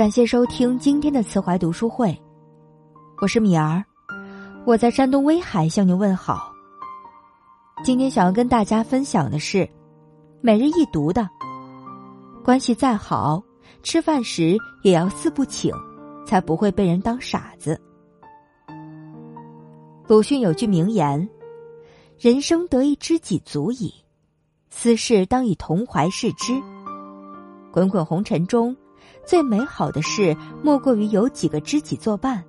[0.00, 2.18] 感谢收听今天的慈怀读书会，
[3.20, 3.84] 我是米儿，
[4.64, 6.50] 我在山东威海向您问好。
[7.84, 9.68] 今天想要跟大家分享的是
[10.40, 11.28] 每日一读的，
[12.42, 13.42] 关系再好，
[13.82, 15.70] 吃饭时也要四不请，
[16.24, 17.78] 才不会被人当傻子。
[20.06, 21.28] 鲁迅有句名言
[22.18, 23.92] ：“人生得一知己足矣，
[24.70, 26.58] 私事当以同怀视之。”
[27.70, 28.74] 滚滚红尘中。
[29.24, 32.42] 最美好的事，莫过于有几个知己作伴，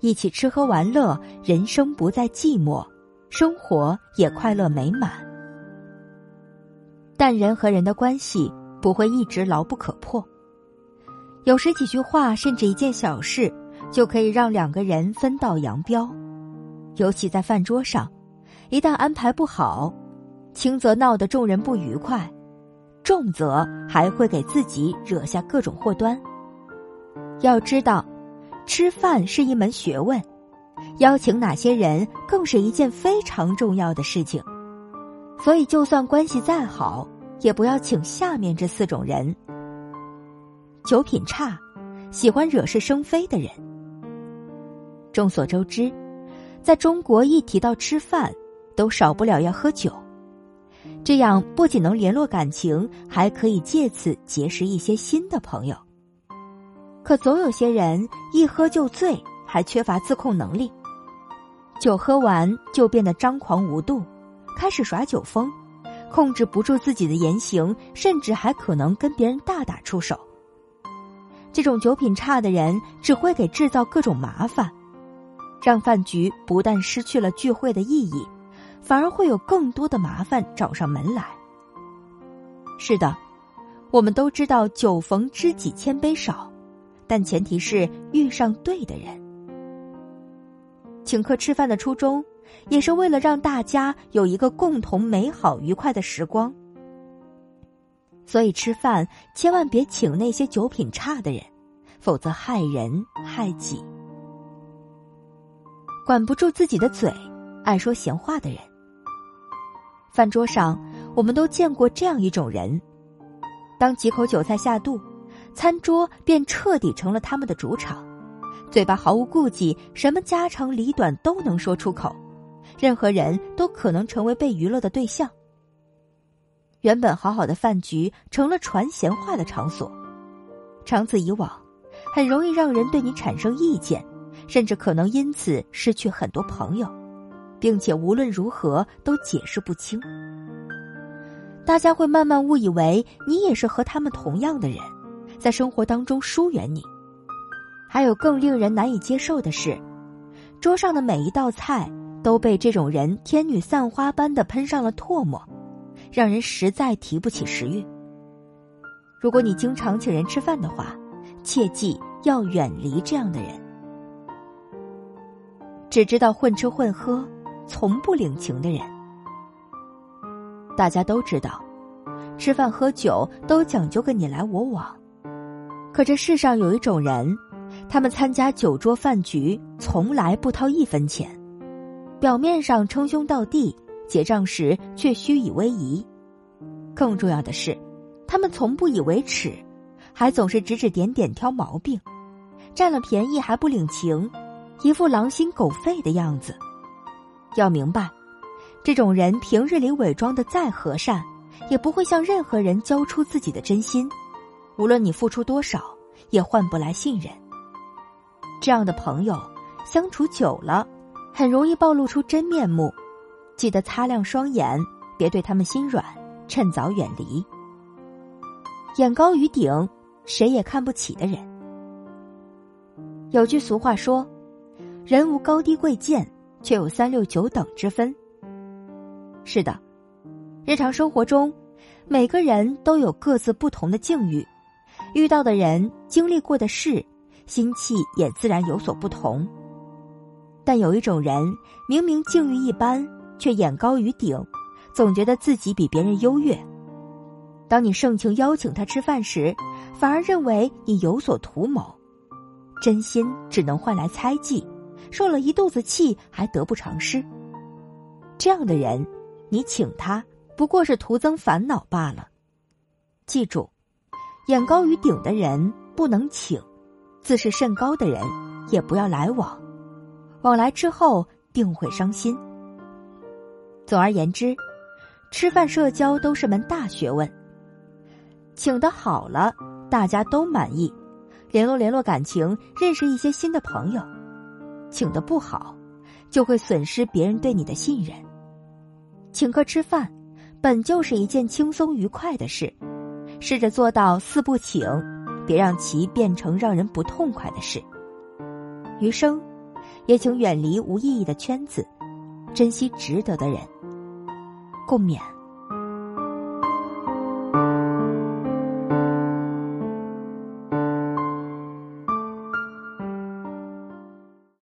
[0.00, 2.86] 一起吃喝玩乐，人生不再寂寞，
[3.30, 5.10] 生活也快乐美满。
[7.16, 10.24] 但人和人的关系不会一直牢不可破，
[11.44, 13.52] 有时几句话，甚至一件小事，
[13.90, 16.08] 就可以让两个人分道扬镳。
[16.96, 18.10] 尤其在饭桌上，
[18.70, 19.92] 一旦安排不好，
[20.52, 22.30] 轻则闹得众人不愉快。
[23.04, 26.18] 重则还会给自己惹下各种祸端。
[27.42, 28.04] 要知道，
[28.64, 30.20] 吃饭是一门学问，
[30.98, 34.42] 邀请哪些人更是一件非常重要的事情。
[35.38, 37.06] 所以，就算关系再好，
[37.40, 39.36] 也不要请下面这四种人：
[40.84, 41.58] 酒品差、
[42.10, 43.50] 喜欢惹是生非的人。
[45.12, 45.92] 众所周知，
[46.62, 48.32] 在中国一提到吃饭，
[48.74, 49.92] 都少不了要喝酒。
[51.04, 55.76] 这样不仅能联络感情，还可以借此结识一些新的朋友。
[57.02, 60.72] 可总有些人一喝就醉，还缺乏自控能力，
[61.78, 64.02] 酒喝完就变得张狂无度，
[64.56, 65.52] 开始耍酒疯，
[66.10, 70.18] 控制不住自己的言行，甚至还可能跟别人大打出手。
[71.52, 74.70] 这种酒品差的人只会给制造各种麻烦，
[75.62, 78.26] 让饭局不但失去了聚会的意义。
[78.84, 81.24] 反而会有更多的麻烦找上门来。
[82.78, 83.16] 是的，
[83.90, 86.52] 我们都知道“酒逢知己千杯少”，
[87.08, 89.18] 但前提是遇上对的人。
[91.02, 92.22] 请客吃饭的初衷，
[92.68, 96.52] 也是为了让大家有一个共同美好愉快的时光。
[98.26, 101.42] 所以吃饭千万别请那些酒品差的人，
[102.00, 103.82] 否则害人害己。
[106.04, 107.10] 管不住自己的嘴，
[107.64, 108.58] 爱说闲话的人。
[110.14, 110.78] 饭桌上，
[111.16, 112.80] 我们都见过这样一种人：
[113.80, 114.96] 当几口酒菜下肚，
[115.54, 118.06] 餐桌便彻底成了他们的主场，
[118.70, 122.14] 嘴巴毫无顾忌，什么家长里短都能说出口，
[122.78, 125.28] 任何人都可能成为被娱乐的对象。
[126.82, 129.90] 原本好好的饭局成了传闲话的场所，
[130.84, 131.50] 长此以往，
[132.14, 134.06] 很容易让人对你产生意见，
[134.46, 136.86] 甚至可能因此失去很多朋友。
[137.64, 139.98] 并且无论如何都解释不清，
[141.64, 144.76] 大家会慢慢误以为你也是和他们同样的人，
[145.38, 146.82] 在生活当中疏远你。
[147.88, 149.80] 还有更令人难以接受的是，
[150.60, 151.90] 桌上的每一道菜
[152.22, 155.42] 都被这种人天女散花般的喷上了唾沫，
[156.12, 157.82] 让人实在提不起食欲。
[159.22, 160.94] 如果你经常请人吃饭的话，
[161.42, 163.48] 切记要远离这样的人，
[165.88, 167.26] 只知道混吃混喝。
[167.66, 168.80] 从不领情的人，
[170.76, 171.62] 大家都知道，
[172.36, 174.86] 吃饭喝酒都讲究个你来我往。
[175.92, 177.36] 可这世上有一种人，
[177.88, 181.30] 他们参加酒桌饭局从来不掏一分钱，
[182.20, 183.74] 表面上称兄道弟，
[184.08, 186.04] 结账时却虚以威仪。
[186.94, 187.76] 更重要的是，
[188.26, 189.52] 他们从不以为耻，
[190.12, 192.00] 还总是指指点点挑毛病，
[192.74, 194.30] 占了便宜还不领情，
[194.82, 196.54] 一副狼心狗肺的样子。
[197.56, 198.10] 要明白，
[198.82, 201.22] 这种人平日里伪装的再和善，
[201.70, 204.08] 也不会向任何人交出自己的真心。
[204.76, 205.80] 无论你付出多少，
[206.30, 207.30] 也换不来信任。
[208.60, 209.38] 这样的朋友
[209.84, 210.86] 相处久了，
[211.32, 212.92] 很容易暴露出真面目。
[213.56, 214.78] 记得擦亮双眼，
[215.16, 216.04] 别对他们心软，
[216.48, 217.44] 趁早远离。
[218.96, 219.88] 眼高于顶，
[220.24, 221.38] 谁也看不起的人。
[223.30, 224.26] 有句俗话说
[225.06, 226.28] ：“人无高低贵贱。”
[226.64, 228.12] 却有三六九等之分。
[229.44, 229.78] 是的，
[230.64, 231.52] 日常生活中，
[232.08, 234.44] 每个人都有各自不同的境遇，
[235.14, 237.04] 遇到的人、经历过的事，
[237.46, 239.46] 心气也自然有所不同。
[240.64, 241.44] 但有一种人，
[241.86, 243.06] 明明境遇一般，
[243.38, 244.42] 却眼高于顶，
[244.94, 246.58] 总觉得自己比别人优越。
[247.68, 249.54] 当你盛情邀请他吃饭时，
[249.92, 251.94] 反而认为你有所图谋，
[252.80, 254.66] 真心只能换来猜忌。
[255.14, 257.24] 受了一肚子气，还得不偿失。
[258.36, 259.06] 这样的人，
[259.48, 260.24] 你请他
[260.56, 262.26] 不过是徒增烦恼罢了。
[263.24, 263.70] 记住，
[264.48, 266.60] 眼高于顶的人不能请，
[267.22, 268.20] 自视甚高的人
[268.70, 269.56] 也不要来往，
[270.42, 272.36] 往来之后定会伤心。
[273.86, 274.52] 总而言之，
[275.30, 277.32] 吃饭社交都是门大学问。
[278.56, 279.54] 请的好了，
[279.88, 280.92] 大家都满意，
[281.52, 284.02] 联络联络感情，认识一些新的朋友；
[284.94, 285.74] 请的不好，
[286.30, 288.14] 就会损失别人对你的信任。
[289.32, 290.08] 请客吃饭，
[290.60, 292.72] 本就是一件轻松愉快的事，
[293.40, 294.88] 试着做到四不请，
[295.44, 297.82] 别让其变成让人不痛快的事。
[299.00, 299.42] 余生，
[300.06, 301.84] 也请远离无意义的圈子，
[302.54, 303.58] 珍惜值得的人。
[304.86, 305.18] 共勉。